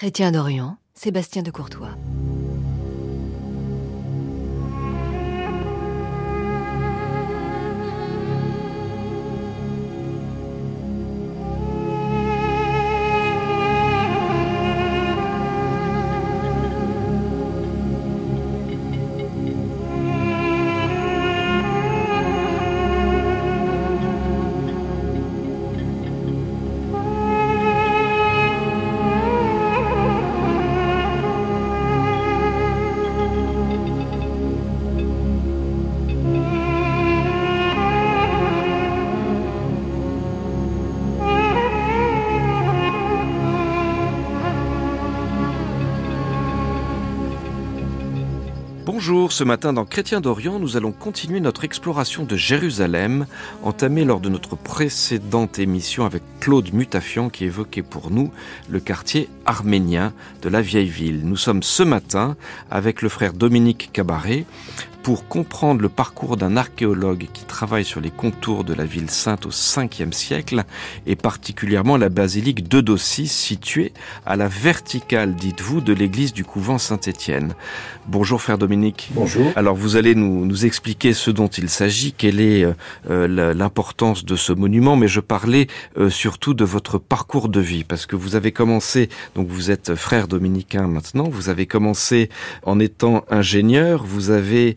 Chrétien 0.00 0.30
d'Orient, 0.30 0.76
Sébastien 0.94 1.42
de 1.42 1.50
Courtois. 1.50 1.96
Bonjour, 48.98 49.30
ce 49.30 49.44
matin 49.44 49.72
dans 49.72 49.84
Chrétien 49.84 50.20
d'Orient, 50.20 50.58
nous 50.58 50.76
allons 50.76 50.90
continuer 50.90 51.38
notre 51.38 51.62
exploration 51.62 52.24
de 52.24 52.34
Jérusalem, 52.34 53.26
entamée 53.62 54.04
lors 54.04 54.18
de 54.18 54.28
notre 54.28 54.56
précédente 54.56 55.60
émission 55.60 56.04
avec 56.04 56.24
Claude 56.40 56.74
Mutafian 56.74 57.30
qui 57.30 57.44
évoquait 57.44 57.84
pour 57.84 58.10
nous 58.10 58.32
le 58.68 58.80
quartier 58.80 59.28
arménien 59.46 60.12
de 60.42 60.48
la 60.48 60.62
vieille 60.62 60.88
ville. 60.88 61.20
Nous 61.22 61.36
sommes 61.36 61.62
ce 61.62 61.84
matin 61.84 62.36
avec 62.72 63.00
le 63.00 63.08
frère 63.08 63.34
Dominique 63.34 63.90
Cabaret 63.92 64.46
pour 65.08 65.26
comprendre 65.26 65.80
le 65.80 65.88
parcours 65.88 66.36
d'un 66.36 66.58
archéologue 66.58 67.28
qui 67.32 67.46
travaille 67.46 67.86
sur 67.86 67.98
les 67.98 68.10
contours 68.10 68.62
de 68.62 68.74
la 68.74 68.84
ville 68.84 69.08
sainte 69.08 69.46
au 69.46 69.48
5e 69.48 70.12
siècle 70.12 70.64
et 71.06 71.16
particulièrement 71.16 71.96
la 71.96 72.10
basilique 72.10 72.68
d'Eudossis 72.68 73.28
située 73.28 73.94
à 74.26 74.36
la 74.36 74.48
verticale, 74.48 75.34
dites-vous, 75.34 75.80
de 75.80 75.94
l'église 75.94 76.34
du 76.34 76.44
couvent 76.44 76.76
Saint-Étienne. 76.76 77.54
Bonjour 78.06 78.42
frère 78.42 78.58
Dominique. 78.58 79.08
Bonjour. 79.12 79.50
Alors 79.56 79.76
vous 79.76 79.96
allez 79.96 80.14
nous, 80.14 80.44
nous 80.44 80.66
expliquer 80.66 81.14
ce 81.14 81.30
dont 81.30 81.46
il 81.46 81.70
s'agit, 81.70 82.12
quelle 82.12 82.38
est 82.38 82.66
euh, 83.08 83.54
l'importance 83.54 84.26
de 84.26 84.36
ce 84.36 84.52
monument, 84.52 84.96
mais 84.96 85.08
je 85.08 85.20
parlais 85.20 85.68
euh, 85.96 86.10
surtout 86.10 86.52
de 86.52 86.66
votre 86.66 86.98
parcours 86.98 87.48
de 87.48 87.60
vie 87.60 87.84
parce 87.84 88.04
que 88.04 88.14
vous 88.14 88.36
avez 88.36 88.52
commencé, 88.52 89.08
donc 89.34 89.48
vous 89.48 89.70
êtes 89.70 89.94
frère 89.94 90.28
dominicain 90.28 90.86
maintenant, 90.86 91.30
vous 91.30 91.48
avez 91.48 91.64
commencé 91.64 92.28
en 92.62 92.78
étant 92.78 93.24
ingénieur, 93.30 94.04
vous 94.04 94.28
avez 94.28 94.76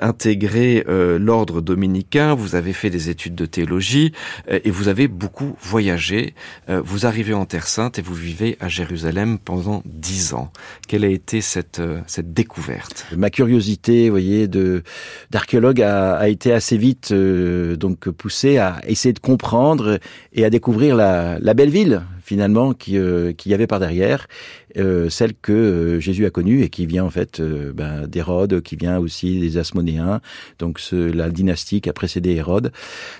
intégré 0.00 0.84
euh, 0.88 1.18
l'ordre 1.18 1.60
dominicain, 1.60 2.34
vous 2.34 2.54
avez 2.54 2.72
fait 2.72 2.90
des 2.90 3.10
études 3.10 3.34
de 3.34 3.46
théologie 3.46 4.12
euh, 4.50 4.60
et 4.64 4.70
vous 4.70 4.88
avez 4.88 5.08
beaucoup 5.08 5.56
voyagé. 5.60 6.34
Euh, 6.68 6.80
vous 6.84 7.06
arrivez 7.06 7.34
en 7.34 7.44
Terre 7.44 7.66
Sainte 7.66 7.98
et 7.98 8.02
vous 8.02 8.14
vivez 8.14 8.56
à 8.60 8.68
Jérusalem 8.68 9.38
pendant 9.38 9.82
dix 9.84 10.34
ans. 10.34 10.52
Quelle 10.88 11.04
a 11.04 11.08
été 11.08 11.40
cette 11.40 11.82
cette 12.06 12.32
découverte? 12.32 13.06
Ma 13.16 13.30
curiosité, 13.30 14.08
vous 14.08 14.14
voyez, 14.14 14.48
de 14.48 14.82
d'archéologue 15.30 15.82
a, 15.82 16.16
a, 16.16 16.28
été 16.28 16.52
assez 16.52 16.76
vite 16.76 17.12
donc 17.12 18.08
poussée 18.10 18.58
à 18.58 18.80
essayer 18.86 19.12
de 19.12 19.18
comprendre 19.18 19.98
et 20.32 20.44
à 20.44 20.50
découvrir 20.50 20.96
la, 20.96 21.38
la 21.38 21.54
belle 21.54 21.70
ville 21.70 22.02
finalement 22.30 22.74
qui 22.74 22.96
euh, 22.96 23.32
qui 23.32 23.48
y 23.48 23.54
avait 23.54 23.66
par 23.66 23.80
derrière, 23.80 24.28
euh, 24.78 25.10
celle 25.10 25.34
que 25.34 25.50
euh, 25.50 25.98
Jésus 25.98 26.26
a 26.26 26.30
connue 26.30 26.62
et 26.62 26.68
qui 26.68 26.86
vient 26.86 27.04
en 27.04 27.10
fait 27.10 27.42
ben, 27.42 28.06
d'Hérode, 28.06 28.60
qui 28.60 28.76
vient 28.76 28.98
aussi 29.00 29.40
des 29.40 29.58
Asmonéens, 29.58 29.89
donc 30.58 30.80
la 30.92 31.30
dynastie 31.30 31.80
qui 31.80 31.88
a 31.88 31.92
précédé 31.92 32.32
Hérode, 32.32 32.72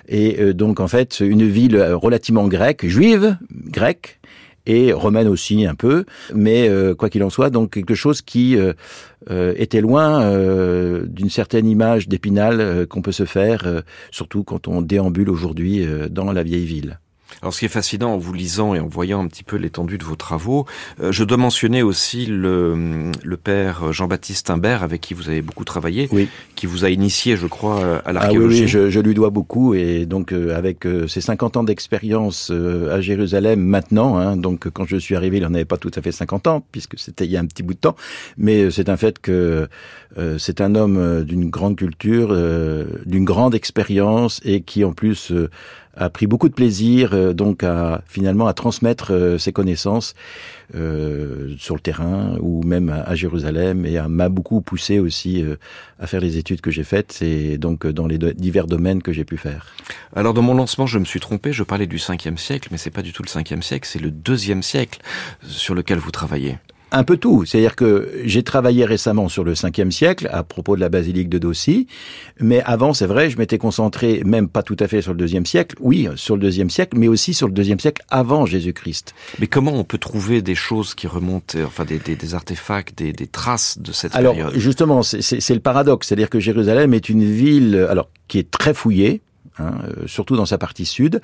et 0.09 0.53
donc 0.53 0.81
en 0.81 0.89
fait 0.89 1.21
une 1.21 1.49
ville 1.49 1.81
relativement 1.81 2.47
grecque, 2.49 2.87
juive, 2.87 3.37
grecque, 3.51 4.21
et 4.67 4.93
romaine 4.93 5.27
aussi 5.27 5.65
un 5.67 5.75
peu, 5.75 6.05
mais 6.35 6.71
quoi 6.99 7.09
qu'il 7.09 7.25
en 7.25 7.31
soit, 7.31 7.49
donc 7.51 7.73
quelque 7.73 7.95
chose 7.95 8.21
qui 8.21 8.59
était 9.31 9.81
loin 9.81 10.31
d'une 11.07 11.31
certaine 11.31 11.67
image 11.67 12.09
d'Épinal 12.09 12.87
qu'on 12.87 13.03
peut 13.03 13.11
se 13.11 13.25
faire, 13.25 13.83
surtout 14.11 14.45
quand 14.45 14.69
on 14.69 14.83
déambule 14.83 15.31
aujourd'hui 15.31 15.87
dans 16.11 16.31
la 16.31 16.43
vieille 16.43 16.67
ville. 16.67 17.01
Alors, 17.43 17.55
ce 17.55 17.61
qui 17.61 17.65
est 17.65 17.69
fascinant 17.69 18.15
en 18.15 18.19
vous 18.19 18.33
lisant 18.33 18.75
et 18.75 18.81
en 18.81 18.89
voyant 18.89 19.23
un 19.23 19.29
petit 19.29 19.45
peu 19.45 19.57
l'étendue 19.57 19.99
de 19.99 20.05
vos 20.05 20.17
travaux, 20.17 20.67
euh, 21.01 21.13
je 21.13 21.25
dois 21.25 21.37
mentionner 21.37 21.83
aussi 21.83 22.27
le, 22.27 23.11
le 23.23 23.37
père 23.37 23.93
Jean-Baptiste 23.93 24.51
Imbert, 24.51 24.83
avec 24.83 25.01
qui 25.01 25.15
vous 25.15 25.29
avez 25.29 25.43
beaucoup 25.43 25.65
travaillé, 25.65 26.09
oui. 26.13 26.29
qui 26.55 26.67
vous 26.67 26.85
a 26.85 26.91
initié, 26.91 27.37
je 27.37 27.47
crois, 27.47 28.03
à 28.05 28.13
l'archéologie. 28.13 28.41
Ah 28.41 28.49
oui, 28.49 28.63
oui 28.63 28.69
je, 28.69 28.91
je, 28.91 29.01
lui 29.01 29.15
dois 29.15 29.31
beaucoup, 29.31 29.75
et 29.75 30.07
donc 30.07 30.33
euh, 30.33 30.57
avec 30.57 30.87
euh, 30.87 31.07
ses 31.07 31.21
50 31.21 31.57
ans 31.57 31.65
d'expérience 31.65 32.51
euh, 32.51 32.95
à 32.95 33.01
Jérusalem 33.01 33.61
maintenant, 33.61 34.19
hein, 34.19 34.37
donc 34.37 34.69
quand 34.71 34.85
je 34.87 34.97
suis 34.97 35.17
arrivé, 35.17 35.39
il 35.39 35.43
n'en 35.43 35.55
avait 35.55 35.65
pas 35.65 35.77
tout 35.77 35.91
à 35.95 36.03
fait 36.03 36.13
50 36.13 36.47
ans, 36.47 36.65
puisque 36.73 36.99
c'était 36.99 37.25
il 37.25 37.31
y 37.31 37.37
a 37.37 37.41
un 37.41 37.47
petit 37.47 37.63
bout 37.63 37.75
de 37.75 37.79
temps, 37.79 37.97
mais 38.37 38.65
euh, 38.65 38.71
c'est 38.71 38.89
un 38.89 38.97
fait 38.97 39.19
que 39.19 39.69
c'est 40.39 40.61
un 40.61 40.75
homme 40.75 41.25
d'une 41.25 41.51
grande 41.51 41.77
culture, 41.77 42.37
d'une 43.07 43.25
grande 43.25 43.55
expérience, 43.55 44.41
et 44.45 44.61
qui 44.61 44.85
en 44.85 44.93
plus 44.93 45.33
a 45.97 46.11
pris 46.11 46.27
beaucoup 46.27 46.49
de 46.49 46.55
plaisir 46.55 47.11
euh, 47.13 47.33
donc 47.33 47.65
à 47.65 48.03
finalement 48.07 48.47
à 48.47 48.55
transmettre 48.55 49.13
euh, 49.13 49.39
ses 49.39 49.53
connaissances 49.53 50.15
euh, 50.75 51.55
sur 51.59 51.75
le 51.75 51.81
terrain 51.81 52.37
ou 52.41 52.63
même 52.63 52.89
à, 52.89 53.15
Jérusalem. 53.15 53.85
Et 53.85 54.01
m'a 54.09 54.29
beaucoup 54.29 54.61
poussé 54.61 54.99
aussi 54.99 55.45
à 55.99 56.07
faire 56.07 56.21
les 56.21 56.39
études 56.39 56.61
que 56.61 56.71
j'ai 56.71 56.85
faites 56.85 57.23
et 57.23 57.59
donc 57.59 57.87
dans 57.87 58.07
les 58.07 58.19
divers 58.19 58.67
domaines 58.67 59.03
que 59.03 59.13
j'ai 59.13 59.25
pu 59.25 59.37
faire. 59.37 59.67
Alors 60.15 60.33
dans 60.33 60.43
mon 60.43 60.55
lancement, 60.55 60.87
je 60.87 60.99
me 60.99 61.05
suis 61.05 61.21
trompé, 61.21 61.53
je 61.53 61.65
parlais 61.65 61.87
du 61.87 61.97
5e 61.97 62.37
siècle, 62.37 62.69
mais 62.71 62.79
c'est 62.79 62.91
pas 62.91 63.03
du 63.03 63.13
tout 63.13 63.23
le 63.23 63.29
5e 63.29 63.63
siècle, 63.63 63.89
c'est 63.91 64.01
le 64.01 64.11
2e 64.11 64.63
siècle 64.63 65.01
sur 65.43 65.75
lequel 65.75 65.99
vous 65.99 66.13
travaillez 66.13 66.59
un 66.93 67.05
peu 67.05 67.17
tout. 67.17 67.45
C'est-à-dire 67.45 67.77
que 67.77 68.11
j'ai 68.25 68.43
travaillé 68.43 68.85
récemment 68.85 69.29
sur 69.29 69.45
le 69.45 69.55
5e 69.55 69.91
siècle 69.91 70.29
à 70.33 70.43
propos 70.43 70.77
de 70.77 70.81
la 70.81 70.89
basilique 70.89 71.29
de 71.29 71.39
Dossi, 71.39 71.87
mais 72.39 72.63
avant, 72.63 72.93
c'est 72.93 73.07
vrai, 73.07 73.31
je 73.31 73.39
m'étais 73.39 73.59
concentré 73.59 74.23
même 74.25 74.49
pas 74.49 74.63
tout 74.63 74.77
à 74.79 74.89
fait 74.89 75.03
sur 75.03 75.15
le 75.15 75.27
2e 75.27 75.45
siècle, 75.45 75.77
oui, 75.81 76.09
sur 76.17 76.37
le 76.37 76.49
2e 76.49 76.69
siècle, 76.69 76.99
mais 76.99 77.09
aussi 77.09 77.35
sur 77.35 77.49
le 77.49 77.55
2e 77.55 77.81
siècle 77.81 78.03
avant 78.11 78.47
Jésus-Christ. 78.47 79.15
Mais 79.39 79.47
comment 79.47 79.75
on 79.75 79.85
peut 79.85 79.99
trouver 79.99 80.43
des 80.43 80.55
choses 80.55 80.95
qui 80.95 81.07
remontent, 81.07 81.59
enfin 81.65 81.85
des, 81.85 81.99
des, 81.99 82.17
des 82.17 82.35
artefacts, 82.35 82.97
des, 82.97 83.13
des, 83.13 83.27
traces 83.27 83.79
de 83.79 83.93
cette 83.93 84.15
alors, 84.15 84.35
période? 84.35 84.51
Alors 84.51 84.61
justement, 84.61 85.03
c'est 85.03 85.55
le 85.55 85.61
paradoxe, 85.61 86.09
c'est-à-dire 86.09 86.31
que 86.31 86.41
Jérusalem 86.41 86.95
est 86.95 87.09
une 87.09 87.25
ville, 87.25 87.87
alors 87.89 88.09
qui 88.29 88.39
est 88.39 88.51
très 88.51 88.75
fouillée, 88.75 89.23
Hein, 89.61 89.75
euh, 89.85 90.07
surtout 90.07 90.37
dans 90.37 90.47
sa 90.47 90.57
partie 90.57 90.87
sud, 90.87 91.21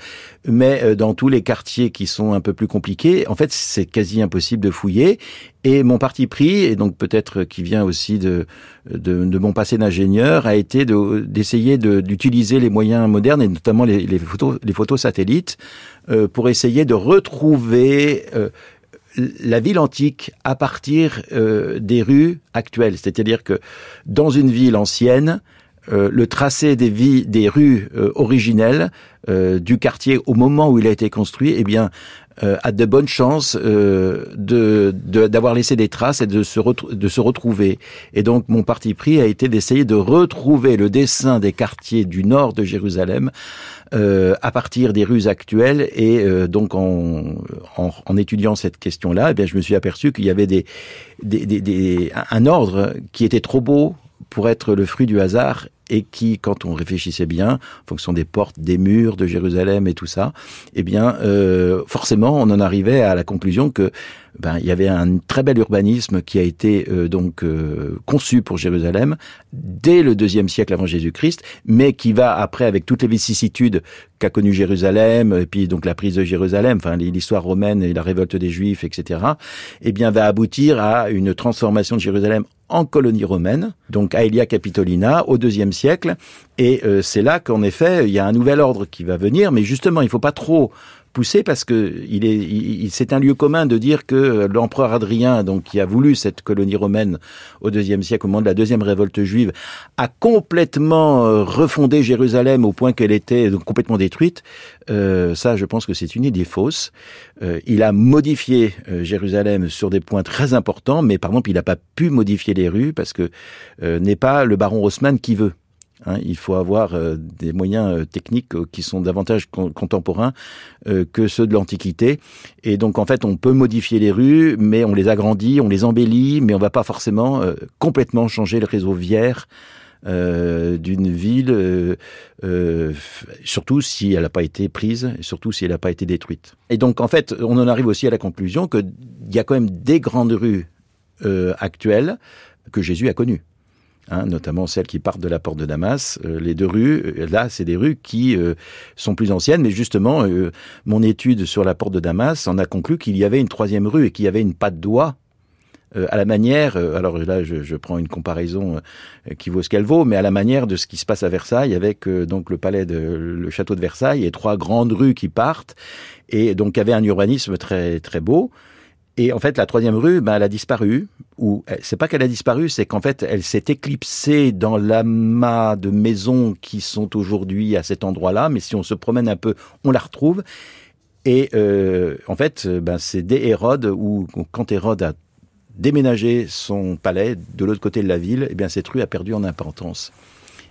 mais 0.47 0.83
euh, 0.83 0.95
dans 0.95 1.15
tous 1.15 1.29
les 1.29 1.43
quartiers 1.43 1.91
qui 1.91 2.07
sont 2.07 2.35
un 2.35 2.41
peu 2.41 2.53
plus 2.53 2.67
compliqués, 2.67 3.27
en 3.29 3.35
fait, 3.35 3.51
c'est 3.51 3.87
quasi 3.87 4.21
impossible 4.21 4.63
de 4.63 4.71
fouiller. 4.71 5.19
Et 5.65 5.83
mon 5.83 5.97
parti 5.97 6.27
pris, 6.27 6.65
et 6.65 6.77
donc 6.77 6.97
peut-être 6.97 7.45
qui 7.45 7.63
vient 7.63 7.83
aussi 7.83 8.19
de, 8.19 8.47
de, 8.91 9.25
de 9.25 9.39
mon 9.39 9.53
passé 9.53 9.79
d'ingénieur, 9.79 10.47
a 10.47 10.55
été 10.55 10.85
d'essayer 10.85 11.79
d'utiliser 11.79 12.61
les 12.61 12.69
moyens 12.69 13.09
modernes, 13.09 13.41
et 13.41 13.49
notamment 13.49 13.85
les, 13.85 14.01
les 14.01 14.19
photos, 14.19 14.59
les 14.63 14.73
photos 14.75 15.01
satellites, 15.01 15.57
euh, 16.11 16.29
pour 16.29 16.51
essayer 16.51 16.85
de 16.85 16.95
retrouver 16.95 18.27
euh, 18.35 18.51
la 19.41 19.61
ville 19.61 19.79
antique 19.79 20.33
à 20.45 20.55
partir 20.55 21.23
euh, 21.33 21.79
des 21.79 22.03
rues 22.03 22.41
actuelles. 22.53 22.99
C'est-à-dire 22.99 23.43
que 23.43 23.61
dans 24.05 24.31
une 24.31 24.51
ville 24.51 24.77
ancienne, 24.77 25.41
euh, 25.93 26.09
le 26.13 26.27
tracé 26.27 26.77
des, 26.77 26.91
vies, 26.91 27.27
des 27.27 27.49
rues 27.49 27.89
euh, 27.97 28.11
originelles 28.15 28.91
euh, 29.29 29.59
du 29.59 29.79
quartier 29.79 30.19
au 30.27 30.35
moment 30.35 30.69
où 30.69 30.79
il 30.79 30.87
a 30.87 30.91
été 30.91 31.11
construit, 31.11 31.55
eh 31.57 31.65
bien, 31.65 31.91
a 32.43 32.71
de 32.71 32.85
bonnes 32.85 33.09
chances 33.09 33.57
de 33.57 34.95
d'avoir 34.95 35.55
laissé 35.55 35.75
des 35.75 35.89
traces 35.89 36.21
et 36.21 36.27
de 36.27 36.43
se, 36.43 36.61
de 36.95 37.09
se 37.09 37.21
retrouver. 37.23 37.79
Et 38.13 38.23
donc, 38.23 38.45
mon 38.49 38.63
parti 38.63 38.93
pris 38.93 39.23
a 39.23 39.25
été 39.25 39.49
d'essayer 39.49 39.87
de 39.87 39.95
retrouver 39.95 40.77
le 40.77 40.91
dessin 40.91 41.41
des 41.41 41.55
quartiers 41.55 42.05
du 42.05 42.25
nord 42.25 42.53
de 42.53 42.63
Jérusalem 42.63 43.31
à 43.93 44.51
partir 44.53 44.93
des 44.93 45.05
rues 45.05 45.29
actuelles. 45.29 45.89
Et 45.95 46.23
donc, 46.47 46.75
en, 46.75 47.37
en, 47.79 47.91
en, 48.05 48.17
étudiant 48.19 48.55
cette 48.55 48.77
question-là, 48.77 49.31
eh 49.31 49.35
bien, 49.35 49.47
je 49.47 49.57
me 49.57 49.63
suis 49.63 49.75
aperçu 49.75 50.13
qu'il 50.13 50.27
y 50.27 50.31
avait 50.31 50.47
des, 50.47 50.67
des, 51.23 51.47
des, 51.47 51.63
des, 51.63 52.13
un 52.31 52.45
ordre 52.45 52.93
qui 53.13 53.25
était 53.25 53.41
trop 53.41 53.63
beau 53.63 53.95
pour 54.29 54.51
être 54.51 54.75
le 54.75 54.85
fruit 54.85 55.07
du 55.07 55.21
hasard 55.21 55.69
et 55.91 56.03
qui, 56.03 56.39
quand 56.39 56.65
on 56.65 56.75
réfléchissait 56.75 57.27
bien, 57.27 57.55
en 57.55 57.87
fonction 57.87 58.13
des 58.13 58.25
portes, 58.25 58.59
des 58.59 58.79
murs 58.79 59.17
de 59.17 59.27
Jérusalem 59.27 59.87
et 59.87 59.95
tout 59.95 60.07
ça, 60.07 60.33
eh 60.75 60.83
bien, 60.83 61.17
euh, 61.23 61.83
forcément, 61.87 62.37
on 62.37 62.51
en 62.51 62.61
arrivait 62.61 63.03
à 63.03 63.15
la 63.15 63.25
conclusion 63.25 63.71
que 63.71 63.91
ben, 64.39 64.59
il 64.59 64.67
y 64.67 64.71
avait 64.71 64.89
un 64.89 65.19
très 65.19 65.43
bel 65.43 65.59
urbanisme 65.59 66.21
qui 66.21 66.39
a 66.39 66.43
été 66.43 66.87
euh, 66.91 67.09
donc 67.09 67.43
euh, 67.43 67.99
conçu 68.05 68.43
pour 68.43 68.59
Jérusalem 68.59 69.17
dès 69.53 70.03
le 70.03 70.15
deuxième 70.15 70.49
siècle 70.49 70.75
avant 70.75 70.85
Jésus-Christ, 70.87 71.43
mais 71.65 71.95
qui 71.95 72.13
va 72.13 72.37
après 72.37 72.67
avec 72.67 72.85
toutes 72.85 73.03
les 73.03 73.09
vicissitudes 73.09 73.83
qu'a 74.19 74.31
connu 74.31 74.53
Jérusalem, 74.53 75.33
et 75.33 75.47
puis 75.47 75.69
donc 75.69 75.85
la 75.85 75.95
prise 75.95 76.17
de 76.17 76.25
Jérusalem, 76.25 76.79
enfin 76.79 76.97
l'histoire 76.97 77.43
romaine 77.43 77.83
et 77.83 77.93
la 77.93 78.03
révolte 78.03 78.37
des 78.37 78.51
Juifs, 78.51 78.85
etc. 78.85 79.21
Eh 79.83 79.93
bien, 79.93 80.11
va 80.11 80.27
aboutir 80.27 80.81
à 80.81 81.11
une 81.11 81.35
transformation 81.35 81.97
de 81.97 82.01
Jérusalem 82.01 82.45
en 82.69 82.85
colonie 82.85 83.25
romaine, 83.25 83.75
donc 83.91 84.15
Aelia 84.15 84.47
Capitolina 84.47 85.29
au 85.29 85.39
deuxième 85.39 85.73
siècle, 85.73 86.17
et 86.59 86.83
euh, 86.85 87.03
c'est 87.03 87.23
là 87.23 87.41
qu'en 87.41 87.63
effet 87.63 88.05
il 88.07 88.11
y 88.11 88.19
a 88.19 88.27
un 88.27 88.33
nouvel 88.33 88.61
ordre 88.61 88.87
qui 88.87 89.05
va 89.05 89.17
venir, 89.17 89.53
mais 89.53 89.63
justement 89.63 90.01
il 90.01 90.09
faut 90.09 90.19
pas 90.19 90.33
trop 90.33 90.73
poussé 91.17 91.43
parce 91.43 91.65
que 91.65 91.95
il 92.11 92.27
est, 92.27 92.91
c'est 92.91 93.15
un 93.15 93.19
lieu 93.19 93.33
commun 93.33 93.65
de 93.65 93.79
dire 93.79 94.05
que 94.05 94.47
l'empereur 94.53 94.93
Adrien, 94.93 95.45
donc 95.45 95.63
qui 95.63 95.81
a 95.81 95.87
voulu 95.87 96.15
cette 96.15 96.43
colonie 96.43 96.77
romaine 96.77 97.19
au 97.63 97.71
deuxième 97.71 98.03
siècle, 98.03 98.27
au 98.27 98.29
moment 98.29 98.43
de 98.43 98.47
la 98.47 98.53
deuxième 98.53 98.83
révolte 98.83 99.23
juive, 99.23 99.51
a 99.97 100.09
complètement 100.09 101.25
euh, 101.25 101.43
refondé 101.43 102.03
Jérusalem 102.03 102.67
au 102.67 102.75
point 102.75 102.93
qu'elle 102.93 103.13
était 103.13 103.51
complètement 103.65 103.97
détruite. 103.97 104.43
Euh, 104.91 105.35
ça, 105.35 105.57
je 105.57 105.65
pense 105.65 105.87
que 105.87 105.95
c'est 105.95 106.17
une 106.17 106.25
idée 106.27 106.45
fausse. 106.45 106.93
Euh, 107.41 107.61
il 107.67 107.83
a 107.83 107.93
modifié 107.93 108.75
Jérusalem 109.01 109.71
sur 109.71 109.89
des 109.89 110.01
points 110.01 110.23
très 110.23 110.53
importants, 110.53 111.01
mais 111.01 111.17
par 111.17 111.31
exemple, 111.31 111.49
il 111.49 111.55
n'a 111.55 111.63
pas 111.63 111.77
pu 111.95 112.11
modifier 112.11 112.53
les 112.53 112.69
rues 112.69 112.93
parce 112.93 113.15
que 113.15 113.31
n'est 113.81 114.17
pas 114.17 114.45
le 114.45 114.57
baron 114.57 114.85
Haussmann 114.85 115.19
qui 115.19 115.35
veut. 115.35 115.55
Hein, 116.07 116.19
il 116.25 116.37
faut 116.37 116.55
avoir 116.55 116.95
euh, 116.95 117.17
des 117.19 117.53
moyens 117.53 117.93
euh, 117.93 118.05
techniques 118.05 118.55
euh, 118.55 118.65
qui 118.71 118.83
sont 118.83 119.01
davantage 119.01 119.47
contemporains 119.47 120.33
que 121.13 121.27
ceux 121.27 121.47
de 121.47 121.53
l'Antiquité. 121.53 122.21
Et 122.63 122.77
donc, 122.77 122.99
en 122.99 123.07
fait, 123.07 123.25
on 123.25 123.37
peut 123.37 123.53
modifier 123.53 123.99
les 123.99 124.13
rues, 124.13 124.57
mais 124.57 124.85
on 124.85 124.95
les 124.95 125.09
agrandit, 125.09 125.61
on 125.61 125.69
les 125.69 125.83
embellit, 125.83 126.41
mais 126.41 126.55
on 126.55 126.59
va 126.59 126.71
pas 126.71 126.85
forcément 126.85 127.43
complètement 127.81 128.29
changer 128.29 128.61
le 128.61 128.67
réseau 128.67 128.93
viaire 128.93 129.49
d'une 130.05 131.11
ville, 131.11 131.97
surtout 133.43 133.81
si 133.81 134.13
elle 134.13 134.23
n'a 134.23 134.29
pas 134.29 134.45
été 134.45 134.69
prise, 134.69 135.13
surtout 135.21 135.51
si 135.51 135.65
elle 135.65 135.73
n'a 135.73 135.79
pas 135.79 135.91
été 135.91 136.07
détruite. 136.07 136.55
Et 136.71 136.79
donc, 136.79 137.01
en 137.01 137.09
fait, 137.09 137.35
on 137.41 137.59
en 137.59 137.67
arrive 137.67 137.89
aussi 137.89 138.07
à 138.07 138.11
la 138.11 138.19
conclusion 138.19 138.69
qu'il 138.69 138.93
y 139.33 139.41
a 139.41 139.45
quand 139.45 139.55
même 139.55 139.71
des 139.71 139.99
grandes 139.99 140.33
rues 140.33 140.71
actuelles 141.59 142.19
que 142.71 142.81
Jésus 142.81 143.09
a 143.09 143.15
connues. 143.15 143.43
Hein, 144.09 144.27
notamment 144.27 144.69
celles 144.69 144.87
qui 144.87 145.01
partent 145.01 145.21
de 145.21 145.29
la 145.29 145.41
porte 145.41 145.59
de 145.59 145.67
Damas. 145.67 146.21
Euh, 146.25 146.39
les 146.39 146.55
deux 146.55 146.67
rues, 146.67 147.03
euh, 147.19 147.27
là, 147.27 147.49
c'est 147.49 147.65
des 147.65 147.75
rues 147.75 147.99
qui 148.01 148.37
euh, 148.37 148.55
sont 148.95 149.17
plus 149.17 149.33
anciennes, 149.33 149.63
mais 149.63 149.73
justement, 149.73 150.25
mon 150.85 151.03
étude 151.03 151.45
sur 151.45 151.65
la 151.65 151.75
porte 151.75 151.93
de 151.93 151.99
Damas 151.99 152.47
en 152.47 152.57
a 152.59 152.67
conclu 152.67 152.99
qu'il 152.99 153.17
y 153.17 153.25
avait 153.25 153.41
une 153.41 153.49
troisième 153.49 153.89
rue 153.89 154.07
et 154.07 154.11
qu'il 154.13 154.25
y 154.25 154.29
avait 154.29 154.41
une 154.41 154.55
patte 154.55 154.79
d'oie 154.79 155.17
à 155.95 156.17
la 156.17 156.27
manière, 156.27 156.77
alors 156.77 157.17
là 157.17 157.43
je, 157.43 157.63
je, 157.63 157.77
prends 157.77 157.97
une 157.97 158.09
comparaison 158.09 158.83
qui 159.39 159.49
vaut 159.49 159.63
ce 159.63 159.71
qu'elle 159.71 159.85
vaut, 159.85 160.05
mais 160.05 160.17
à 160.17 160.21
la 160.21 160.31
manière 160.31 160.67
de 160.67 160.77
ce 160.77 160.87
qui 160.87 160.99
se 160.99 161.07
passe 161.07 161.23
à 161.23 161.31
Versailles 161.31 161.75
avec 161.75 162.07
donc 162.07 162.51
le 162.51 162.59
palais 162.59 162.85
de 162.85 162.99
le 162.99 163.51
château 163.51 163.75
de 163.75 163.81
Versailles 163.81 164.27
et 164.27 164.31
trois 164.31 164.59
grandes 164.59 164.93
rues 164.93 165.15
qui 165.15 165.31
partent 165.31 165.75
et 166.29 166.55
donc 166.55 166.77
y 166.77 166.81
avait 166.81 166.93
un 166.93 167.05
urbanisme 167.05 167.57
très 167.57 168.01
très 168.01 168.21
beau. 168.21 168.51
Et 169.17 169.33
en 169.33 169.39
fait, 169.39 169.57
la 169.57 169.65
troisième 169.65 169.97
rue, 169.97 170.21
ben, 170.21 170.35
elle 170.35 170.43
a 170.43 170.49
disparu. 170.49 171.09
Ou 171.39 171.65
c'est 171.83 171.97
pas 171.97 172.09
qu'elle 172.09 172.23
a 172.23 172.29
disparu, 172.29 172.69
c'est 172.71 172.87
qu'en 172.87 173.03
fait, 173.03 173.23
elle 173.23 173.43
s'est 173.43 173.65
éclipsée 173.69 174.53
dans 174.53 174.79
l'amas 174.79 175.77
de 175.77 175.91
maisons 175.91 176.57
qui 176.61 176.81
sont 176.81 177.15
aujourd'hui 177.15 177.77
à 177.77 177.83
cet 177.83 178.05
endroit-là. 178.05 178.49
Mais 178.49 178.61
si 178.61 178.75
on 178.75 178.83
se 178.83 178.95
promène 178.95 179.29
un 179.29 179.37
peu, 179.37 179.55
on 179.85 179.91
la 179.91 179.99
retrouve. 179.99 180.43
Et 181.27 181.51
euh, 181.55 182.17
en 182.27 182.37
fait, 182.37 182.67
ben, 182.67 182.99
c'est 182.99 183.23
dès 183.23 183.47
Hérode, 183.49 183.85
où 183.85 184.27
quand 184.51 184.73
Hérode 184.73 185.03
a 185.03 185.13
déménagé 185.77 186.47
son 186.49 186.97
palais 186.97 187.37
de 187.37 187.65
l'autre 187.65 187.81
côté 187.81 188.03
de 188.03 188.09
la 188.09 188.19
ville, 188.19 188.47
eh 188.51 188.55
bien 188.55 188.69
cette 188.69 188.89
rue 188.89 189.03
a 189.03 189.07
perdu 189.07 189.35
en 189.35 189.45
importance. 189.45 190.13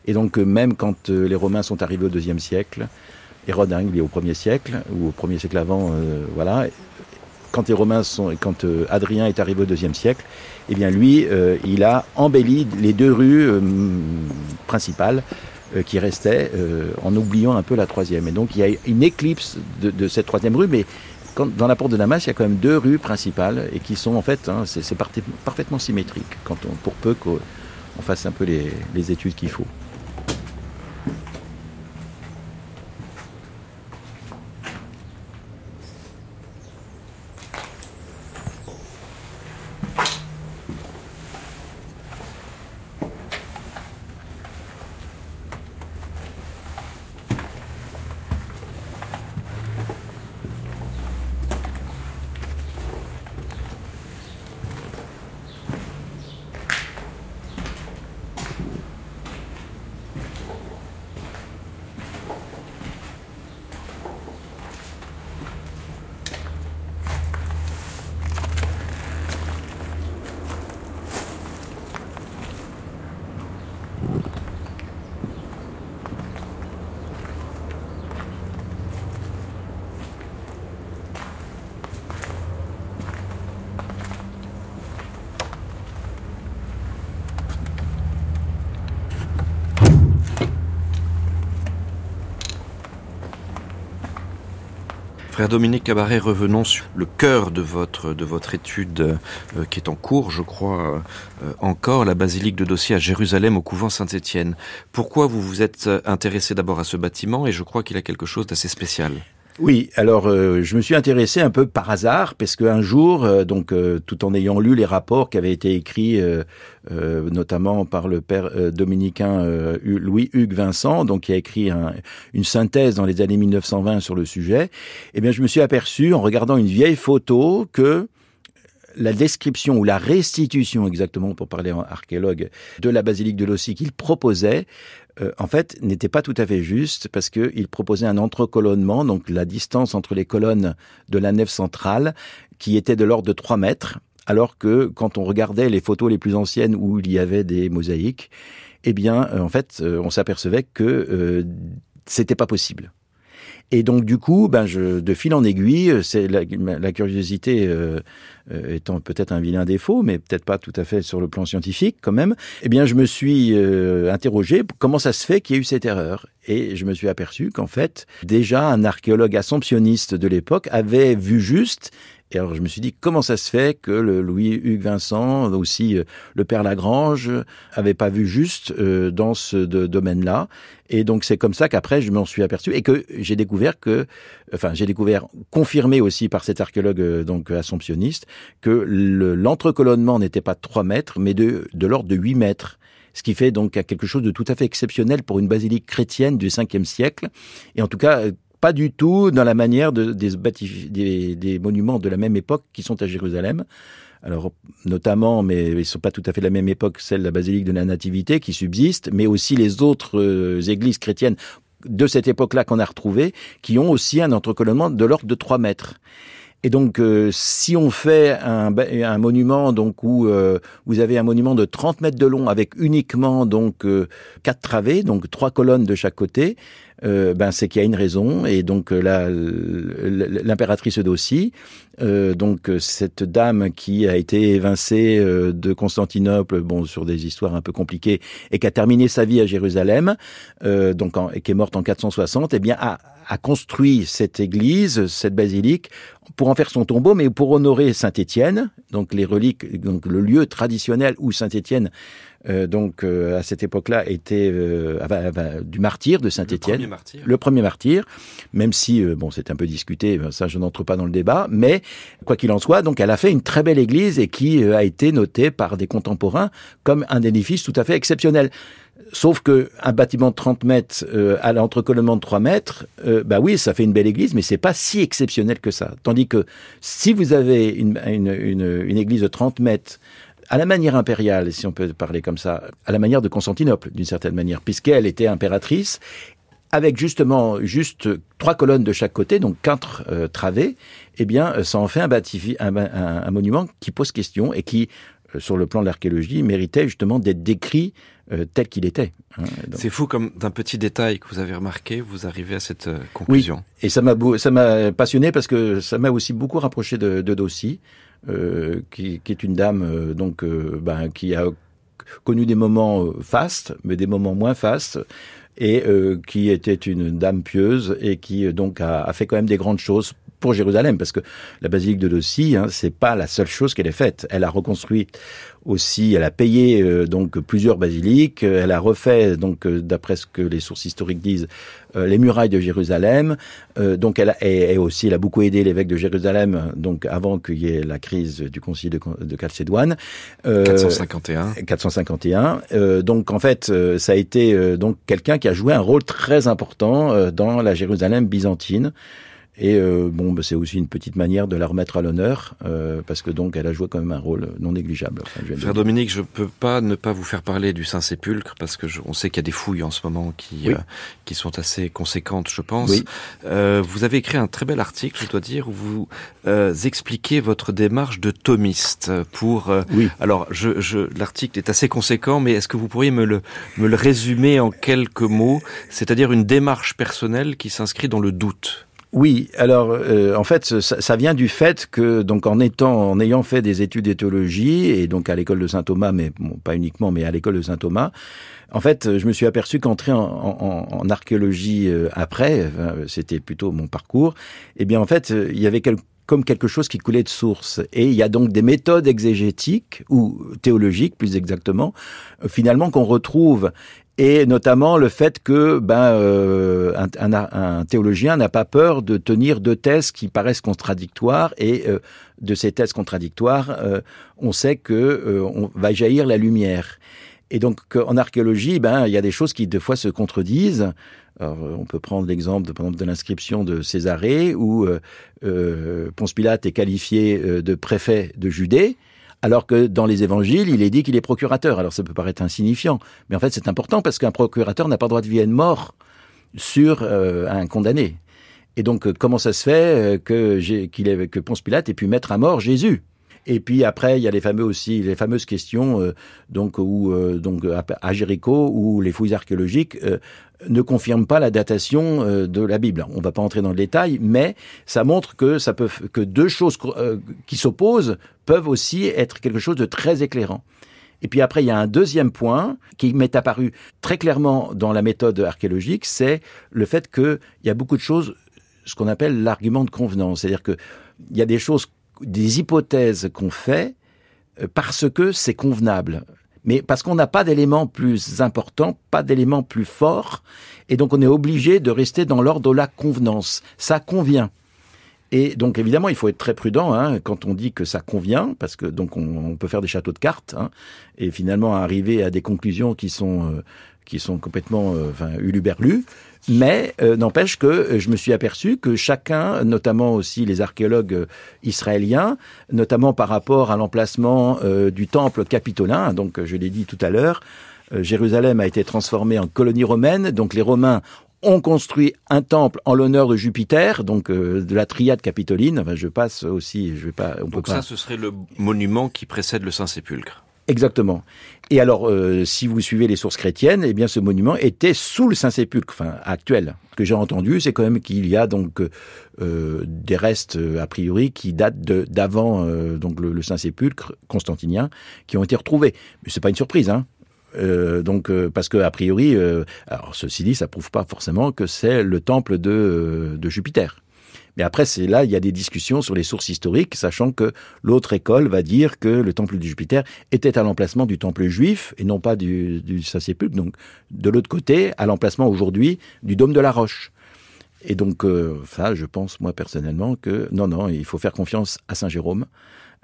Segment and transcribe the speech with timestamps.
[0.07, 2.87] Et donc même quand euh, les Romains sont arrivés au deuxième siècle,
[3.47, 6.67] Hérode hein, il est au premier siècle ou au premier siècle avant, euh, voilà,
[7.55, 10.25] quand les Romains sont, quand euh, Adrien est arrivé au deuxième siècle,
[10.67, 13.61] eh bien lui, euh, il a embelli les deux rues euh,
[14.67, 15.23] principales
[15.85, 16.51] qui restaient,
[17.03, 18.29] en oubliant un peu la troisième.
[18.29, 20.85] Et donc il y a une éclipse de, cette troisième rue, mais
[21.35, 23.97] dans la porte de Damas, il y a quand même deux rues principales et qui
[23.97, 24.95] sont en fait, hein, c'est
[25.43, 27.39] parfaitement symétrique, quand on, pour peu qu'on
[28.01, 29.67] fasse un peu les études qu'il faut.
[95.35, 99.01] Frère Dominique Cabaret, revenons sur le cœur de votre, de votre étude
[99.57, 101.03] euh, qui est en cours, je crois,
[101.43, 104.55] euh, encore, la basilique de Dossier à Jérusalem au couvent Saint-Étienne.
[104.93, 108.25] Pourquoi vous vous êtes intéressé d'abord à ce bâtiment et je crois qu'il a quelque
[108.25, 109.11] chose d'assez spécial?
[109.57, 113.45] Oui, alors euh, je me suis intéressé un peu par hasard parce qu'un jour, euh,
[113.45, 116.21] donc euh, tout en ayant lu les rapports qui avaient été écrits
[116.91, 119.43] notamment par le père dominicain
[119.83, 121.71] Louis Hugues Vincent, donc qui a écrit
[122.33, 124.69] une synthèse dans les années 1920 sur le sujet,
[125.13, 128.07] eh bien je me suis aperçu en regardant une vieille photo que
[128.97, 133.75] la description ou la restitution exactement pour parler en archéologue de la basilique de Lossi
[133.75, 134.67] qu'il proposait
[135.21, 139.29] euh, en fait, n'était pas tout à fait juste parce qu'il proposait un entrecolonnement, donc
[139.29, 140.75] la distance entre les colonnes
[141.09, 142.15] de la nef centrale,
[142.59, 146.17] qui était de l'ordre de 3 mètres, alors que quand on regardait les photos les
[146.17, 148.29] plus anciennes où il y avait des mosaïques,
[148.83, 151.45] eh bien, euh, en fait, euh, on s'apercevait que
[152.05, 152.91] c'était pas possible.
[153.71, 156.41] Et donc du coup, ben je, de fil en aiguille, c'est la,
[156.79, 157.99] la, curiosité euh,
[158.51, 161.45] euh, étant peut-être un vilain défaut, mais peut-être pas tout à fait sur le plan
[161.45, 162.35] scientifique quand même.
[162.61, 165.65] Eh bien, je me suis euh, interrogé comment ça se fait qu'il y ait eu
[165.65, 166.27] cette erreur.
[166.47, 171.41] Et je me suis aperçu qu'en fait, déjà un archéologue assomptionniste de l'époque avait vu
[171.41, 171.91] juste
[172.35, 175.51] et alors je me suis dit comment ça se fait que le Louis Hugues Vincent,
[175.53, 176.03] aussi euh,
[176.35, 177.31] le père Lagrange,
[177.71, 180.49] avait pas vu juste euh, dans ce domaine-là.
[180.89, 184.05] Et donc c'est comme ça qu'après je m'en suis aperçu et que j'ai découvert que,
[184.53, 188.27] enfin j'ai découvert confirmé aussi par cet archéologue euh, donc assomptionniste
[188.59, 192.79] que l'entrecolonnement n'était pas de 3 mètres mais de, de l'ordre de 8 mètres
[193.13, 196.37] ce qui fait donc quelque chose de tout à fait exceptionnel pour une basilique chrétienne
[196.37, 197.29] du 5e siècle,
[197.75, 198.23] et en tout cas
[198.65, 202.81] pas du tout dans la manière de, des, des, monuments de la même époque qui
[202.81, 203.63] sont à Jérusalem.
[204.23, 204.53] Alors,
[204.85, 207.29] notamment, mais ils sont pas tout à fait de la même époque, celle de la
[207.29, 211.35] basilique de la Nativité qui subsiste, mais aussi les autres euh, églises chrétiennes
[211.85, 215.59] de cette époque-là qu'on a retrouvées, qui ont aussi un entrecolonnement de l'ordre de 3
[215.59, 215.99] mètres.
[216.63, 220.57] Et donc, euh, si on fait un, un monument donc où euh,
[220.87, 223.85] vous avez un monument de 30 mètres de long avec uniquement donc
[224.41, 226.57] quatre travées, donc trois colonnes de chaque côté,
[227.03, 229.01] euh, ben c'est qu'il y a une raison et donc euh,
[230.43, 231.51] l'impératrice d'Aussie,
[232.01, 237.61] euh, donc cette dame qui a été évincée de Constantinople, bon sur des histoires un
[237.61, 238.21] peu compliquées
[238.51, 240.15] et qui a terminé sa vie à Jérusalem,
[240.63, 242.97] donc et qui est morte en 460, eh bien a,
[243.27, 245.89] a construit cette église, cette basilique,
[246.35, 250.21] pour en faire son tombeau, mais pour honorer Saint Étienne, donc les reliques, donc le
[250.21, 251.91] lieu traditionnel où Saint Étienne
[252.47, 256.87] euh, donc euh, à cette époque-là était euh, du martyr de Saint-Étienne,
[257.25, 258.05] le, premier martyr,
[258.53, 261.81] même si bon c'est un peu discuté, ça je n'entre pas dans le débat, mais
[262.23, 264.83] quoi qu'il en soit, donc elle a fait une très belle église et qui a
[264.83, 266.51] été notée par des contemporains
[266.83, 268.51] comme un édifice tout à fait exceptionnel.
[269.11, 271.05] Sauf que un bâtiment de 30 mètres
[271.41, 272.87] à l'entrecollement de 3 mètres,
[273.25, 275.95] bah oui, ça fait une belle église, mais c'est pas si exceptionnel que ça.
[276.03, 276.45] Tandis que
[276.79, 279.99] si vous avez une, une, une, une église de 30 mètres
[280.49, 283.89] à la manière impériale, si on peut parler comme ça, à la manière de Constantinople,
[283.91, 285.99] d'une certaine manière, puisqu'elle était impératrice,
[286.71, 290.75] avec justement juste trois colonnes de chaque côté, donc quatre euh, travées,
[291.17, 292.09] eh bien, euh, ça en fait un,
[292.59, 294.89] un, monument qui pose question et qui,
[295.33, 297.93] euh, sur le plan de l'archéologie, méritait justement d'être décrit
[298.55, 299.13] tel qu'il était.
[299.37, 299.43] Hein,
[299.75, 303.57] C'est fou comme d'un petit détail que vous avez remarqué, vous arrivez à cette conclusion.
[303.57, 307.21] Oui, et ça m'a ça m'a passionné parce que ça m'a aussi beaucoup rapproché de,
[307.21, 307.79] de Dossi.
[308.27, 311.45] Euh, qui, est une dame euh, donc euh, ben, qui a
[312.23, 314.99] connu des moments fastes, mais des moments moins fastes,
[315.57, 315.83] et
[316.27, 320.13] qui était une dame pieuse et qui donc a, fait quand même des grandes choses
[320.45, 321.21] pour Jérusalem, parce que
[321.63, 324.27] la basilique de Dossi, hein, c'est pas la seule chose qu'elle ait faite.
[324.29, 325.07] Elle a reconstruit
[325.65, 330.27] aussi, elle a payé euh, donc plusieurs basiliques, elle a refait donc euh, d'après ce
[330.27, 331.47] que les sources historiques disent
[331.95, 333.37] euh, les murailles de Jérusalem.
[333.75, 337.57] donc elle a, et, aussi elle a beaucoup aidé l'évêque de Jérusalem donc avant qu'il
[337.57, 339.97] y ait la crise du concile de, de Chalcédoine.
[340.43, 341.53] 451.
[341.65, 342.61] 451.
[343.01, 347.31] donc en fait ça a été donc quelqu'un qui a joué un rôle très important
[347.31, 348.93] dans la Jérusalem byzantine.
[349.57, 353.01] Et euh, bon, bah, c'est aussi une petite manière de la remettre à l'honneur, euh,
[353.05, 355.23] parce que donc elle a joué quand même un rôle non négligeable.
[355.57, 359.13] Frère Dominique, je peux pas ne pas vous faire parler du Saint-Sépulcre, parce que on
[359.13, 360.77] sait qu'il y a des fouilles en ce moment qui euh,
[361.23, 362.89] qui sont assez conséquentes, je pense.
[362.89, 363.05] Oui.
[363.45, 366.07] Euh, vous avez écrit un très bel article, je dois dire, où vous
[366.47, 369.73] euh, expliquez votre démarche de thomiste pour.
[369.91, 370.09] oui.
[370.19, 373.41] Alors, je, je l'article est assez conséquent, mais est-ce que vous pourriez me le
[373.77, 378.84] me le résumer en quelques mots, c'est-à-dire une démarche personnelle qui s'inscrit dans le doute.
[379.15, 383.43] Oui, alors euh, en fait, ça, vient du fait que donc en étant, en ayant
[383.43, 386.33] fait des études d'éthologie et donc à l'école de Saint Thomas, mais
[386.65, 388.11] pas uniquement, mais à l'école de Saint Thomas,
[388.73, 392.69] en fait, je me suis aperçu qu'entrer en, en, archéologie euh, après,
[393.07, 394.33] c'était plutôt mon parcours,
[394.75, 395.81] eh bien en fait, il y avait
[396.25, 397.79] comme quelque chose qui coulait de source.
[397.93, 401.93] Et il y a donc des méthodes exégétiques, ou théologiques plus exactement,
[402.49, 403.71] finalement qu'on retrouve
[404.17, 409.59] et notamment le fait que ben euh, un, un, théologien n'a pas peur de tenir
[409.59, 411.99] deux thèses qui paraissent contradictoires et euh,
[412.41, 414.01] de ces thèses contradictoires, euh,
[414.37, 416.99] on sait que on va jaillir la lumière.
[417.51, 420.93] Et donc en archéologie, ben il y a des choses qui deux fois se contredisent.
[421.37, 424.87] Alors, on peut prendre l'exemple de, de l'inscription de Césarée où
[426.15, 428.95] Ponce Pilate est qualifié de préfet de Judée
[429.41, 431.79] alors que dans les évangiles, il est dit qu'il est procurateur.
[431.79, 432.99] Alors ça peut paraître insignifiant,
[433.29, 435.45] mais en fait c'est important parce qu'un procurateur n'a pas le droit de vie et
[435.45, 435.95] de mort
[436.55, 438.15] sur euh, un condamné.
[438.77, 442.37] Et donc euh, comment ça se fait euh, que, Ponce Pilate ait pu mettre à
[442.37, 443.03] mort Jésus?
[443.47, 446.15] Et puis après, il y a les fameux aussi les fameuses questions euh,
[446.49, 447.63] donc où euh, donc
[448.01, 450.17] à Jéricho où les fouilles archéologiques euh,
[450.67, 453.05] ne confirment pas la datation de la Bible.
[453.13, 456.47] On va pas entrer dans le détail, mais ça montre que ça peut que deux
[456.47, 456.77] choses
[457.45, 460.63] qui s'opposent peuvent aussi être quelque chose de très éclairant.
[461.21, 464.93] Et puis après, il y a un deuxième point qui m'est apparu très clairement dans
[464.93, 468.35] la méthode archéologique, c'est le fait qu'il y a beaucoup de choses,
[468.85, 470.41] ce qu'on appelle l'argument de convenance.
[470.41, 470.77] C'est-à-dire qu'il
[471.31, 471.87] y a des choses,
[472.21, 473.95] des hypothèses qu'on fait
[474.61, 476.23] euh, parce que c'est convenable.
[476.63, 480.41] Mais parce qu'on n'a pas d'éléments plus importants, pas d'éléments plus forts,
[480.89, 483.61] et donc on est obligé de rester dans l'ordre de la convenance.
[483.77, 484.49] Ça convient.
[485.31, 488.55] Et donc évidemment, il faut être très prudent hein, quand on dit que ça convient,
[488.57, 490.71] parce que donc on, peut faire des châteaux de cartes hein,
[491.17, 493.61] et finalement arriver à des conclusions qui sont euh,
[494.05, 496.05] qui sont complètement euh, enfin, uluberlues.
[496.47, 501.25] Mais euh, n'empêche que je me suis aperçu que chacun, notamment aussi les archéologues
[501.63, 502.37] israéliens,
[502.71, 504.59] notamment par rapport à l'emplacement
[504.91, 507.41] du temple capitolin, donc je l'ai dit tout à l'heure,
[507.91, 511.01] Jérusalem a été transformée en colonie romaine, donc les Romains
[511.45, 515.79] on construit un temple en l'honneur de Jupiter, donc euh, de la triade capitoline.
[515.79, 517.35] Enfin, je passe aussi, je vais pas.
[517.41, 520.43] On donc ça, ce serait le monument qui précède le Saint-Sépulcre.
[520.67, 521.23] Exactement.
[521.69, 525.27] Et alors, euh, si vous suivez les sources chrétiennes, eh bien, ce monument était sous
[525.27, 526.75] le Saint-Sépulcre, enfin actuel.
[526.91, 528.81] Ce que j'ai entendu, c'est quand même qu'il y a donc
[529.41, 532.65] euh, des restes a priori qui datent d'avant
[532.97, 534.89] donc le, Saint-Sépulcre constantinien,
[535.27, 535.93] qui ont été retrouvés.
[536.23, 537.05] Mais c'est pas une surprise, hein.
[537.57, 541.51] Euh, donc euh, parce que a priori, euh, alors ceci dit, ça prouve pas forcément
[541.51, 543.97] que c'est le temple de, de Jupiter.
[544.57, 547.51] Mais après, c'est là, il y a des discussions sur les sources historiques, sachant que
[547.83, 551.93] l'autre école va dire que le temple de Jupiter était à l'emplacement du temple juif
[551.97, 553.55] et non pas du, du Saint-Sépulcre.
[553.55, 553.75] Donc,
[554.11, 557.11] de l'autre côté, à l'emplacement aujourd'hui du dôme de la Roche.
[557.87, 558.25] Et donc,
[558.67, 562.45] ça, je pense, moi, personnellement, que non, non, il faut faire confiance à Saint Jérôme.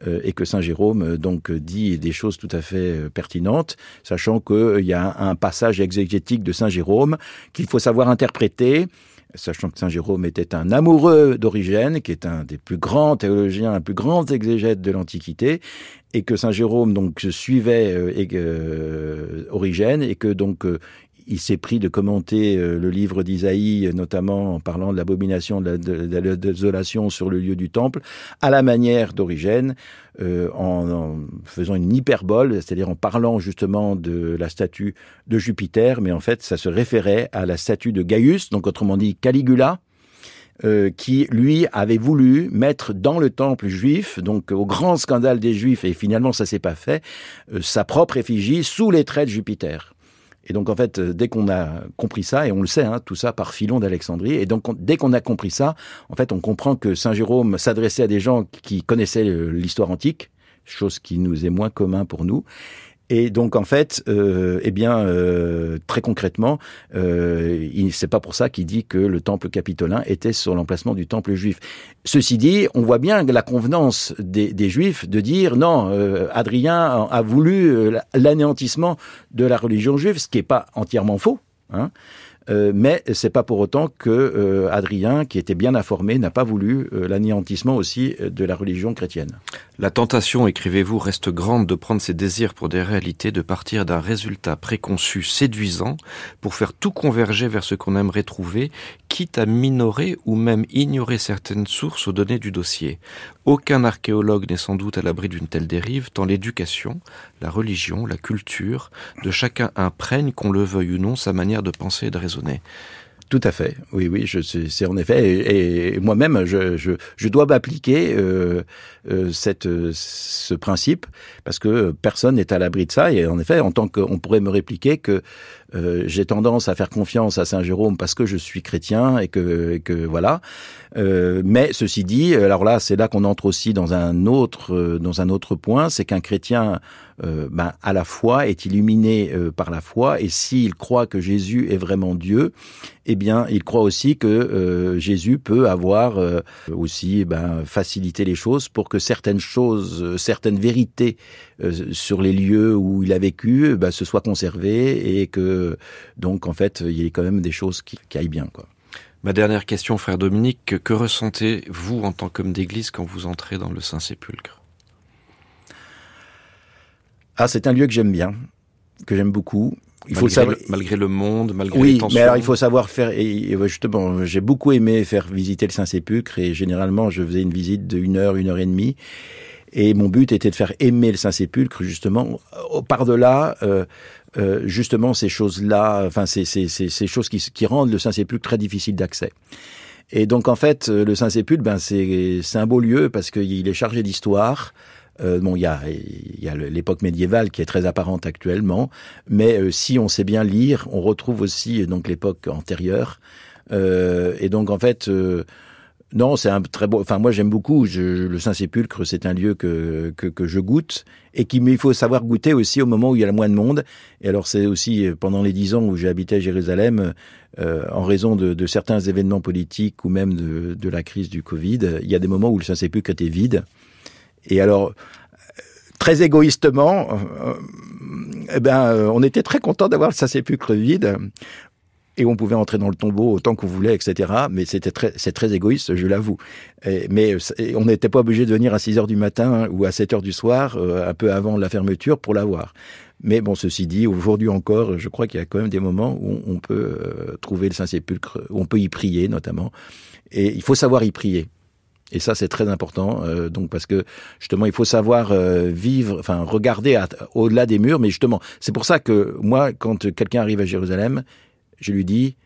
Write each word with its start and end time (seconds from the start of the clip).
Euh, 0.07 0.19
et 0.23 0.33
que 0.33 0.45
Saint 0.45 0.61
Jérôme 0.61 1.03
euh, 1.03 1.17
donc 1.17 1.51
dit 1.51 1.99
des 1.99 2.11
choses 2.11 2.37
tout 2.37 2.47
à 2.51 2.61
fait 2.61 2.77
euh, 2.77 3.09
pertinentes, 3.09 3.77
sachant 4.03 4.39
qu'il 4.39 4.83
y 4.83 4.93
a 4.93 5.15
un 5.19 5.35
passage 5.35 5.79
exégétique 5.79 6.41
de 6.41 6.51
Saint 6.51 6.69
Jérôme 6.69 7.17
qu'il 7.53 7.67
faut 7.67 7.77
savoir 7.77 8.09
interpréter 8.09 8.87
sachant 9.35 9.69
que 9.69 9.79
Saint 9.79 9.89
Jérôme 9.89 10.25
était 10.25 10.55
un 10.55 10.71
amoureux 10.71 11.37
d'Origène, 11.37 12.01
qui 12.01 12.11
est 12.11 12.25
un 12.25 12.43
des 12.43 12.57
plus 12.57 12.77
grands 12.77 13.17
théologiens, 13.17 13.73
un 13.73 13.81
plus 13.81 13.93
grand 13.93 14.29
exégète 14.31 14.81
de 14.81 14.91
l'Antiquité, 14.91 15.61
et 16.13 16.23
que 16.23 16.35
Saint 16.35 16.51
Jérôme 16.51 16.93
donc 16.93 17.19
suivait 17.29 17.93
euh, 17.93 19.45
Origène, 19.49 20.01
et 20.01 20.15
que 20.15 20.27
donc 20.27 20.65
il 21.31 21.39
s'est 21.39 21.57
pris 21.57 21.79
de 21.79 21.87
commenter 21.87 22.57
euh, 22.57 22.77
le 22.77 22.89
livre 22.89 23.23
d'Isaïe, 23.23 23.89
notamment 23.93 24.55
en 24.55 24.59
parlant 24.59 24.91
de 24.91 24.97
l'abomination 24.97 25.61
de, 25.61 25.79
la 26.11 26.35
désolation 26.35 27.09
sur 27.09 27.29
le 27.29 27.39
lieu 27.39 27.55
du 27.55 27.69
temple, 27.69 28.01
à 28.41 28.49
la 28.49 28.61
manière 28.61 29.13
d'Origène, 29.13 29.75
euh, 30.19 30.49
en, 30.53 31.19
faisant 31.45 31.75
une 31.75 31.95
hyperbole, 31.95 32.55
c'est-à-dire 32.55 32.89
en 32.89 32.95
parlant 32.95 33.39
justement 33.39 33.95
de 33.95 34.35
la 34.37 34.49
statue 34.49 34.93
de 35.27 35.37
Jupiter, 35.37 36.01
mais 36.01 36.11
en 36.11 36.19
fait 36.19 36.43
ça 36.43 36.57
se 36.57 36.67
référait 36.67 37.29
à 37.31 37.45
la 37.45 37.55
statue 37.55 37.93
de 37.93 38.03
Gaius, 38.03 38.49
donc 38.49 38.67
autrement 38.67 38.97
dit 38.97 39.15
Caligula, 39.15 39.79
euh, 40.65 40.91
qui 40.95 41.27
lui 41.31 41.65
avait 41.71 41.97
voulu 41.97 42.49
mettre 42.51 42.93
dans 42.93 43.19
le 43.19 43.29
temple 43.29 43.67
juif, 43.67 44.19
donc 44.19 44.51
au 44.51 44.65
grand 44.65 44.97
scandale 44.97 45.39
des 45.39 45.53
juifs, 45.53 45.85
et 45.85 45.93
finalement 45.93 46.33
ça 46.33 46.45
s'est 46.45 46.59
pas 46.59 46.75
fait, 46.75 47.01
sa 47.61 47.85
propre 47.85 48.17
effigie 48.17 48.65
sous 48.65 48.91
les 48.91 49.05
traits 49.05 49.27
de 49.27 49.33
Jupiter. 49.33 49.93
Et 50.45 50.53
donc 50.53 50.69
en 50.69 50.75
fait, 50.75 50.99
euh, 50.99 51.13
dès 51.13 51.27
qu'on 51.27 51.49
a 51.49 51.83
compris 51.97 52.23
ça, 52.23 52.47
et 52.47 52.51
on 52.51 52.61
le 52.61 52.67
sait, 52.67 52.83
hein, 52.83 52.99
tout 53.03 53.15
ça 53.15 53.33
par 53.33 53.53
Philon 53.53 53.79
d'Alexandrie, 53.79 54.33
et 54.33 54.45
donc 54.45 54.63
dès 54.79 54.97
qu'on 54.97 55.13
a 55.13 55.21
compris 55.21 55.51
ça, 55.51 55.75
en 56.09 56.15
fait, 56.15 56.31
on 56.31 56.39
comprend 56.39 56.75
que 56.75 56.95
Saint 56.95 57.13
Jérôme 57.13 57.57
s'adressait 57.57 58.03
à 58.03 58.07
des 58.07 58.19
gens 58.19 58.45
qui 58.61 58.83
connaissaient 58.83 59.23
l'histoire 59.23 59.91
antique, 59.91 60.31
chose 60.65 60.99
qui 60.99 61.17
nous 61.17 61.45
est 61.45 61.49
moins 61.49 61.69
commun 61.69 62.05
pour 62.05 62.25
nous, 62.25 62.43
et 63.11 63.29
donc 63.29 63.57
en 63.57 63.65
fait, 63.65 64.01
euh, 64.07 64.61
eh 64.63 64.71
bien, 64.71 64.99
euh, 64.99 65.79
très 65.85 65.99
concrètement, 65.99 66.59
euh, 66.95 67.67
c'est 67.91 68.07
pas 68.07 68.21
pour 68.21 68.35
ça 68.35 68.47
qu'il 68.49 68.65
dit 68.65 68.85
que 68.85 68.97
le 68.97 69.19
temple 69.19 69.49
capitolin 69.49 70.01
était 70.05 70.31
sur 70.31 70.55
l'emplacement 70.55 70.93
du 70.93 71.07
temple 71.07 71.33
juif. 71.33 71.59
Ceci 72.05 72.37
dit, 72.37 72.69
on 72.73 72.83
voit 72.83 72.99
bien 72.99 73.23
la 73.23 73.41
convenance 73.41 74.13
des, 74.17 74.53
des 74.53 74.69
juifs 74.69 75.09
de 75.09 75.19
dire 75.19 75.57
non, 75.57 75.89
euh, 75.91 76.29
Adrien 76.31 77.05
a 77.11 77.21
voulu 77.21 77.97
l'anéantissement 78.13 78.95
de 79.31 79.43
la 79.43 79.57
religion 79.57 79.97
juive, 79.97 80.17
ce 80.17 80.29
qui 80.29 80.37
est 80.37 80.43
pas 80.43 80.67
entièrement 80.73 81.17
faux. 81.17 81.39
Hein. 81.73 81.91
Euh, 82.49 82.71
mais 82.73 83.03
c'est 83.13 83.29
pas 83.29 83.43
pour 83.43 83.59
autant 83.59 83.87
que 83.87 84.09
euh, 84.09 84.71
Adrien, 84.71 85.25
qui 85.25 85.37
était 85.37 85.55
bien 85.55 85.75
informé, 85.75 86.17
n'a 86.17 86.31
pas 86.31 86.43
voulu 86.43 86.89
euh, 86.91 87.07
l'anéantissement 87.07 87.75
aussi 87.75 88.15
de 88.19 88.45
la 88.45 88.55
religion 88.55 88.93
chrétienne. 88.93 89.29
La 89.81 89.89
tentation, 89.89 90.45
écrivez-vous, 90.45 90.99
reste 90.99 91.29
grande 91.29 91.65
de 91.65 91.73
prendre 91.73 92.01
ses 92.01 92.13
désirs 92.13 92.53
pour 92.53 92.69
des 92.69 92.83
réalités, 92.83 93.31
de 93.31 93.41
partir 93.41 93.83
d'un 93.83 93.99
résultat 93.99 94.55
préconçu 94.55 95.23
séduisant 95.23 95.97
pour 96.39 96.53
faire 96.53 96.73
tout 96.73 96.91
converger 96.91 97.47
vers 97.47 97.63
ce 97.63 97.73
qu'on 97.73 97.95
aimerait 97.95 98.21
trouver, 98.21 98.71
quitte 99.07 99.39
à 99.39 99.47
minorer 99.47 100.17
ou 100.25 100.35
même 100.35 100.65
ignorer 100.69 101.17
certaines 101.17 101.65
sources 101.65 102.07
aux 102.07 102.11
données 102.11 102.37
du 102.37 102.51
dossier. 102.51 102.99
Aucun 103.45 103.83
archéologue 103.83 104.47
n'est 104.51 104.57
sans 104.57 104.75
doute 104.75 104.99
à 104.99 105.01
l'abri 105.01 105.29
d'une 105.29 105.47
telle 105.47 105.65
dérive, 105.65 106.11
tant 106.11 106.25
l'éducation, 106.25 107.01
la 107.41 107.49
religion, 107.49 108.05
la 108.05 108.17
culture 108.17 108.91
de 109.23 109.31
chacun 109.31 109.71
imprègne, 109.75 110.31
qu'on 110.31 110.51
le 110.51 110.63
veuille 110.63 110.93
ou 110.93 110.97
non, 110.99 111.15
sa 111.15 111.33
manière 111.33 111.63
de 111.63 111.71
penser 111.71 112.05
et 112.05 112.11
de 112.11 112.19
raisonner. 112.19 112.61
Tout 113.31 113.39
à 113.45 113.53
fait. 113.53 113.77
Oui, 113.93 114.09
oui, 114.09 114.29
c'est 114.43 114.85
en 114.85 114.97
effet. 114.97 115.93
Et, 115.95 116.01
moi-même, 116.01 116.43
je, 116.43 117.27
dois 117.29 117.45
m'appliquer 117.45 118.13
euh, 118.13 118.63
euh, 119.09 119.31
cette 119.31 119.69
ce 119.93 120.53
principe 120.53 121.05
parce 121.45 121.57
que 121.57 121.91
personne 121.91 122.35
n'est 122.35 122.51
à 122.51 122.59
l'abri 122.59 122.85
de 122.85 122.91
ça. 122.91 123.13
Et 123.13 123.25
en 123.25 123.39
effet, 123.39 123.61
en 123.61 123.71
tant 123.71 123.87
qu'on 123.87 124.19
pourrait 124.19 124.41
me 124.41 124.49
répliquer 124.49 124.97
que 124.97 125.21
euh, 125.73 126.03
j'ai 126.05 126.25
tendance 126.25 126.67
à 126.67 126.75
faire 126.75 126.89
confiance 126.89 127.37
à 127.37 127.45
Saint 127.45 127.63
Jérôme 127.63 127.97
parce 127.97 128.13
que 128.13 128.25
je 128.25 128.37
suis 128.37 128.61
chrétien 128.61 129.17
et 129.19 129.27
que, 129.27 129.73
et 129.73 129.79
que 129.79 129.93
voilà. 129.93 130.41
Euh, 130.97 131.41
mais 131.45 131.69
ceci 131.71 132.03
dit, 132.03 132.35
alors 132.35 132.65
là, 132.65 132.79
c'est 132.79 132.97
là 132.97 133.07
qu'on 133.07 133.23
entre 133.23 133.45
aussi 133.45 133.73
dans 133.73 133.93
un 133.93 134.25
autre 134.25 134.75
euh, 134.75 134.99
dans 134.99 135.21
un 135.21 135.29
autre 135.29 135.55
point, 135.55 135.89
c'est 135.89 136.03
qu'un 136.03 136.19
chrétien 136.19 136.81
euh, 137.23 137.47
ben, 137.49 137.71
à 137.81 137.93
la 137.93 138.03
foi 138.03 138.47
est 138.47 138.65
illuminé 138.65 139.31
par 139.55 139.69
la 139.69 139.79
foi 139.79 140.19
et 140.19 140.27
s'il 140.27 140.75
croit 140.75 141.07
que 141.07 141.21
Jésus 141.21 141.71
est 141.71 141.77
vraiment 141.77 142.15
Dieu, 142.15 142.51
eh 143.05 143.15
bien, 143.15 143.45
il 143.49 143.63
croit 143.63 143.81
aussi 143.81 144.17
que 144.17 144.27
euh, 144.27 144.99
Jésus 144.99 145.37
peut 145.37 145.69
avoir 145.69 146.19
aussi 146.71 147.25
ben, 147.25 147.63
facilité 147.65 148.25
les 148.25 148.35
choses 148.35 148.67
pour 148.67 148.89
que 148.89 148.99
certaines 148.99 149.39
choses, 149.39 150.17
certaines 150.17 150.59
vérités 150.59 151.17
sur 151.91 152.21
les 152.21 152.33
lieux 152.33 152.75
où 152.75 153.03
il 153.03 153.13
a 153.13 153.19
vécu, 153.19 153.75
ben, 153.75 153.91
se 153.91 154.05
soient 154.05 154.21
conservées 154.21 155.21
et 155.21 155.27
que 155.27 155.77
donc 156.17 156.47
en 156.47 156.53
fait, 156.53 156.81
il 156.85 156.91
y 156.93 157.05
ait 157.05 157.11
quand 157.11 157.23
même 157.23 157.41
des 157.41 157.51
choses 157.51 157.81
qui, 157.81 157.99
qui 158.09 158.17
aillent 158.17 158.27
bien, 158.27 158.47
quoi. 158.51 158.67
Ma 159.23 159.33
dernière 159.33 159.67
question, 159.67 159.99
frère 159.99 160.17
Dominique, 160.17 160.75
que 160.83 160.93
ressentez-vous 160.93 162.01
en 162.01 162.11
tant 162.11 162.29
qu'homme 162.29 162.53
d'église 162.53 162.89
quand 162.89 163.03
vous 163.03 163.27
entrez 163.27 163.59
dans 163.59 163.71
le 163.71 163.79
Saint-Sépulcre? 163.79 164.61
Ah, 167.37 167.47
c'est 167.47 167.67
un 167.67 167.73
lieu 167.73 167.85
que 167.85 167.93
j'aime 167.93 168.11
bien, 168.11 168.33
que 169.05 169.15
j'aime 169.15 169.31
beaucoup. 169.31 169.77
Il 170.09 170.15
faut 170.15 170.27
savoir... 170.27 170.57
le, 170.57 170.65
malgré 170.69 170.95
le 170.95 171.07
monde, 171.07 171.53
malgré 171.53 171.79
oui, 171.79 171.93
les 171.93 171.97
tensions. 171.99 172.17
mais 172.17 172.23
alors 172.23 172.37
il 172.37 172.43
faut 172.43 172.55
savoir 172.55 172.89
faire. 172.89 173.11
Et, 173.11 173.55
justement, 173.67 174.25
j'ai 174.25 174.41
beaucoup 174.41 174.71
aimé 174.71 175.03
faire 175.03 175.27
visiter 175.27 175.67
le 175.67 175.71
Saint-Sépulcre 175.71 176.39
et 176.39 176.55
généralement 176.55 177.11
je 177.11 177.23
faisais 177.23 177.43
une 177.43 177.53
visite 177.53 177.85
de 177.85 177.99
une 177.99 178.17
heure, 178.17 178.35
une 178.35 178.49
heure 178.49 178.57
et 178.57 178.65
demie. 178.65 178.95
Et 179.73 179.93
mon 179.93 180.09
but 180.09 180.31
était 180.31 180.49
de 180.49 180.55
faire 180.55 180.73
aimer 180.79 181.11
le 181.11 181.17
Saint-Sépulcre, 181.17 181.83
justement, 181.83 182.39
par-delà, 182.87 183.57
euh, 183.63 183.85
euh, 184.37 184.61
justement, 184.65 185.13
ces 185.13 185.29
choses-là, 185.29 186.03
enfin, 186.05 186.25
ces, 186.25 186.45
ces, 186.45 186.67
ces, 186.67 186.89
ces 186.89 187.07
choses 187.07 187.29
qui, 187.29 187.37
qui 187.53 187.65
rendent 187.65 187.91
le 187.91 187.99
Saint-Sépulcre 187.99 188.43
très 188.43 188.57
difficile 188.57 188.95
d'accès. 188.95 189.31
Et 190.11 190.25
donc, 190.25 190.47
en 190.49 190.55
fait, 190.55 190.89
le 190.89 191.15
Saint-Sépulcre, 191.15 191.63
ben, 191.63 191.77
c'est 191.79 192.41
un 192.55 192.67
beau 192.67 192.79
lieu 192.81 193.09
parce 193.09 193.31
qu'il 193.31 193.67
est 193.67 193.73
chargé 193.73 194.03
d'histoire. 194.03 194.73
Euh, 195.21 195.39
bon, 195.39 195.55
il 195.55 195.61
y 195.61 195.65
a, 195.65 195.81
y 196.39 196.47
a 196.49 196.55
l'époque 196.55 197.01
médiévale 197.01 197.51
qui 197.51 197.61
est 197.61 197.65
très 197.65 197.85
apparente 197.85 198.25
actuellement, 198.25 198.89
mais 199.29 199.59
euh, 199.59 199.69
si 199.71 199.99
on 199.99 200.07
sait 200.07 200.23
bien 200.23 200.43
lire, 200.43 200.87
on 200.91 201.01
retrouve 201.01 201.41
aussi 201.41 201.85
donc 201.85 202.07
l'époque 202.07 202.47
antérieure. 202.47 203.19
Euh, 203.71 204.35
et 204.39 204.49
donc, 204.49 204.69
en 204.69 204.79
fait, 204.79 205.07
euh, 205.07 205.43
non, 206.13 206.35
c'est 206.35 206.49
un 206.49 206.61
très 206.61 206.87
beau. 206.87 206.99
Enfin, 206.99 207.19
moi, 207.19 207.31
j'aime 207.31 207.49
beaucoup. 207.49 207.85
Je, 207.85 208.27
le 208.27 208.39
Saint-Sépulcre, 208.39 209.05
c'est 209.05 209.25
un 209.25 209.33
lieu 209.33 209.53
que, 209.53 210.13
que, 210.17 210.27
que 210.27 210.45
je 210.45 210.59
goûte 210.59 211.05
et 211.33 211.45
qu'il 211.45 211.67
il 211.67 211.77
faut 211.77 211.93
savoir 211.93 212.23
goûter 212.23 212.53
aussi 212.53 212.81
au 212.81 212.85
moment 212.85 213.11
où 213.11 213.15
il 213.15 213.19
y 213.19 213.23
a 213.23 213.27
le 213.27 213.33
moins 213.33 213.47
de 213.47 213.53
monde. 213.53 213.85
Et 214.21 214.27
alors, 214.27 214.47
c'est 214.47 214.65
aussi 214.65 215.07
pendant 215.19 215.41
les 215.41 215.53
dix 215.53 215.73
ans 215.73 215.83
où 215.83 215.95
j'ai 215.95 216.09
habité 216.09 216.35
à 216.35 216.39
Jérusalem, 216.39 217.13
euh, 217.59 217.85
en 217.91 218.03
raison 218.03 218.35
de, 218.35 218.53
de, 218.53 218.65
certains 218.65 218.99
événements 218.99 219.41
politiques 219.41 220.03
ou 220.03 220.09
même 220.09 220.33
de, 220.33 220.73
de, 220.73 220.89
la 220.89 221.03
crise 221.03 221.29
du 221.29 221.43
Covid, 221.43 221.99
il 222.01 222.09
y 222.09 222.15
a 222.15 222.19
des 222.19 222.27
moments 222.27 222.49
où 222.49 222.57
le 222.57 222.63
Saint-Sépulcre 222.63 223.11
était 223.11 223.29
vide. 223.29 223.63
Et 224.45 224.59
alors, 224.59 224.93
très 225.99 226.21
égoïstement, 226.23 227.07
euh, 227.11 227.53
eh 228.55 228.59
ben, 228.59 229.09
on 229.13 229.23
était 229.23 229.43
très 229.43 229.59
content 229.59 229.87
d'avoir 229.87 230.09
le 230.09 230.15
Saint-Sépulcre 230.15 230.73
vide 230.73 231.17
et 232.17 232.25
on 232.25 232.35
pouvait 232.35 232.55
entrer 232.55 232.77
dans 232.77 232.89
le 232.89 232.95
tombeau 232.95 233.31
autant 233.31 233.55
qu'on 233.55 233.67
voulait, 233.67 233.95
etc. 233.95 234.31
Mais 234.49 234.65
c'était 234.65 234.91
très, 234.91 235.13
c'est 235.15 235.31
très 235.31 235.53
égoïste, 235.53 235.95
je 235.95 236.07
l'avoue. 236.07 236.37
Mais 237.09 237.35
on 237.75 237.85
n'était 237.85 238.09
pas 238.09 238.19
obligé 238.19 238.45
de 238.45 238.53
venir 238.53 238.73
à 238.73 238.79
6 238.79 238.97
heures 238.97 239.07
du 239.07 239.15
matin 239.15 239.67
ou 239.71 239.85
à 239.85 239.91
7 239.91 240.13
heures 240.13 240.21
du 240.21 240.33
soir, 240.33 240.75
euh, 240.77 241.09
un 241.09 241.13
peu 241.13 241.31
avant 241.31 241.57
la 241.57 241.69
fermeture, 241.69 242.17
pour 242.17 242.33
l'avoir. 242.33 242.73
Mais 243.23 243.39
bon, 243.39 243.55
ceci 243.55 243.87
dit, 243.87 244.07
aujourd'hui 244.07 244.49
encore, 244.49 244.97
je 244.97 245.07
crois 245.07 245.27
qu'il 245.27 245.39
y 245.39 245.43
a 245.43 245.45
quand 245.45 245.59
même 245.59 245.69
des 245.69 245.79
moments 245.79 246.17
où 246.19 246.41
on 246.47 246.59
peut 246.59 246.97
euh, 246.99 247.37
trouver 247.39 247.69
le 247.69 247.75
Saint-Sépulcre, 247.75 248.39
où 248.49 248.61
on 248.61 248.65
peut 248.65 248.79
y 248.79 248.89
prier 248.89 249.27
notamment. 249.27 249.71
Et 250.31 250.53
il 250.53 250.61
faut 250.63 250.75
savoir 250.75 251.03
y 251.03 251.11
prier. 251.11 251.47
Et 252.11 252.19
ça, 252.19 252.35
c'est 252.35 252.49
très 252.49 252.67
important. 252.67 253.23
Euh, 253.23 253.49
donc, 253.49 253.69
parce 253.69 253.85
que 253.85 254.03
justement, 254.39 254.65
il 254.65 254.73
faut 254.73 254.85
savoir 254.85 255.33
vivre, 255.33 256.19
enfin, 256.19 256.43
regarder 256.43 257.01
au-delà 257.35 257.65
des 257.65 257.79
murs. 257.79 257.99
Mais 257.99 258.09
justement, 258.09 258.41
c'est 258.59 258.73
pour 258.73 258.85
ça 258.85 258.99
que 258.99 259.37
moi, 259.41 259.71
quand 259.71 260.11
quelqu'un 260.13 260.41
arrive 260.41 260.59
à 260.59 260.65
Jérusalem, 260.65 261.23
je 261.81 261.91
lui 261.91 262.05
dis, 262.05 262.37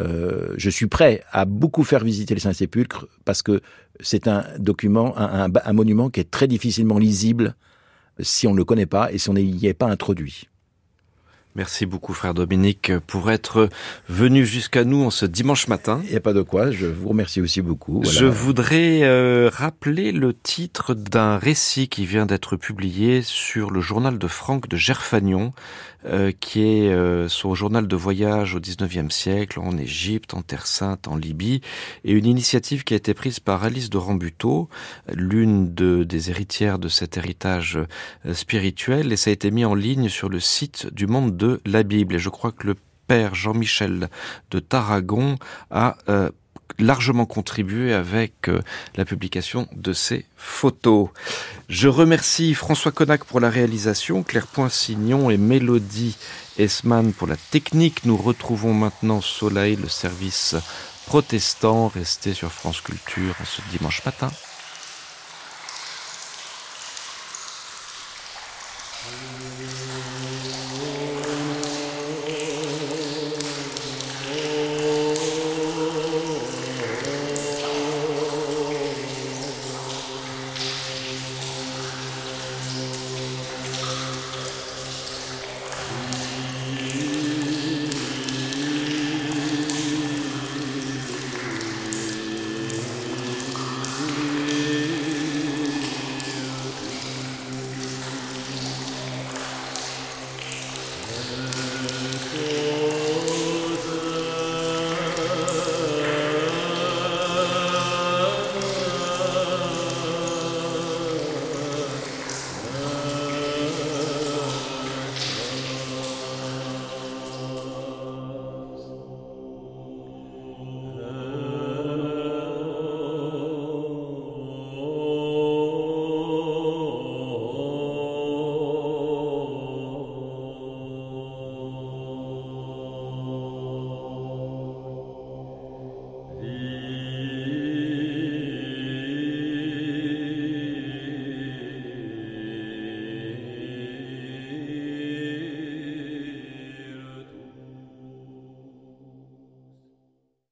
euh, 0.00 0.54
je 0.56 0.68
suis 0.68 0.86
prêt 0.86 1.22
à 1.32 1.44
beaucoup 1.44 1.84
faire 1.84 2.04
visiter 2.04 2.34
le 2.34 2.40
Saint-Sépulcre 2.40 3.06
parce 3.24 3.42
que 3.42 3.62
c'est 4.00 4.28
un 4.28 4.44
document, 4.58 5.16
un, 5.16 5.72
monument 5.72 6.10
qui 6.10 6.20
est 6.20 6.30
très 6.30 6.46
difficilement 6.46 6.98
lisible 6.98 7.54
si 8.20 8.46
on 8.46 8.52
ne 8.52 8.56
le 8.56 8.64
connaît 8.64 8.86
pas 8.86 9.12
et 9.12 9.18
si 9.18 9.30
on 9.30 9.34
n'y 9.34 9.66
est 9.66 9.74
pas 9.74 9.86
introduit. 9.86 10.48
Merci 11.58 11.86
beaucoup, 11.86 12.14
frère 12.14 12.34
Dominique, 12.34 12.92
pour 13.08 13.32
être 13.32 13.68
venu 14.08 14.46
jusqu'à 14.46 14.84
nous 14.84 15.02
en 15.02 15.10
ce 15.10 15.26
dimanche 15.26 15.66
matin. 15.66 16.00
Il 16.04 16.10
n'y 16.10 16.16
a 16.16 16.20
pas 16.20 16.32
de 16.32 16.42
quoi, 16.42 16.70
je 16.70 16.86
vous 16.86 17.08
remercie 17.08 17.40
aussi 17.40 17.62
beaucoup. 17.62 17.94
Voilà. 17.94 18.16
Je 18.16 18.26
voudrais 18.26 19.02
euh, 19.02 19.50
rappeler 19.52 20.12
le 20.12 20.34
titre 20.34 20.94
d'un 20.94 21.36
récit 21.36 21.88
qui 21.88 22.06
vient 22.06 22.26
d'être 22.26 22.54
publié 22.54 23.22
sur 23.22 23.72
le 23.72 23.80
journal 23.80 24.18
de 24.18 24.28
Franck 24.28 24.68
de 24.68 24.76
Gerfagnon, 24.76 25.52
euh, 26.06 26.30
qui 26.30 26.60
est 26.60 26.92
euh, 26.92 27.28
son 27.28 27.56
journal 27.56 27.88
de 27.88 27.96
voyage 27.96 28.54
au 28.54 28.60
19e 28.60 29.10
siècle, 29.10 29.58
en 29.58 29.76
Égypte, 29.78 30.34
en 30.34 30.42
Terre 30.42 30.68
Sainte, 30.68 31.08
en 31.08 31.16
Libye, 31.16 31.60
et 32.04 32.12
une 32.12 32.26
initiative 32.26 32.84
qui 32.84 32.94
a 32.94 32.96
été 32.98 33.14
prise 33.14 33.40
par 33.40 33.64
Alice 33.64 33.90
de 33.90 33.98
Rambuteau, 33.98 34.68
l'une 35.12 35.74
de, 35.74 36.04
des 36.04 36.30
héritières 36.30 36.78
de 36.78 36.86
cet 36.86 37.16
héritage 37.16 37.80
spirituel, 38.32 39.12
et 39.12 39.16
ça 39.16 39.30
a 39.30 39.32
été 39.32 39.50
mis 39.50 39.64
en 39.64 39.74
ligne 39.74 40.08
sur 40.08 40.28
le 40.28 40.38
site 40.38 40.86
du 40.94 41.08
Monde 41.08 41.36
de 41.36 41.47
la 41.64 41.82
Bible. 41.82 42.14
Et 42.14 42.18
je 42.18 42.28
crois 42.28 42.52
que 42.52 42.66
le 42.66 42.76
père 43.06 43.34
Jean-Michel 43.34 44.08
de 44.50 44.58
Tarragon 44.60 45.36
a 45.70 45.96
euh, 46.08 46.30
largement 46.78 47.26
contribué 47.26 47.92
avec 47.92 48.48
euh, 48.48 48.60
la 48.96 49.04
publication 49.04 49.66
de 49.72 49.92
ces 49.92 50.26
photos. 50.36 51.08
Je 51.68 51.88
remercie 51.88 52.54
François 52.54 52.92
Connac 52.92 53.24
pour 53.24 53.40
la 53.40 53.50
réalisation, 53.50 54.22
Claire 54.22 54.46
Poinsignon 54.46 55.30
et 55.30 55.36
Mélodie 55.36 56.16
Esman 56.58 57.12
pour 57.12 57.26
la 57.26 57.36
technique. 57.36 58.04
Nous 58.04 58.16
retrouvons 58.16 58.74
maintenant 58.74 59.20
Soleil, 59.20 59.76
le 59.76 59.88
service 59.88 60.54
protestant. 61.06 61.88
Restez 61.88 62.34
sur 62.34 62.52
France 62.52 62.80
Culture 62.80 63.34
ce 63.44 63.62
dimanche 63.76 64.04
matin. 64.04 64.30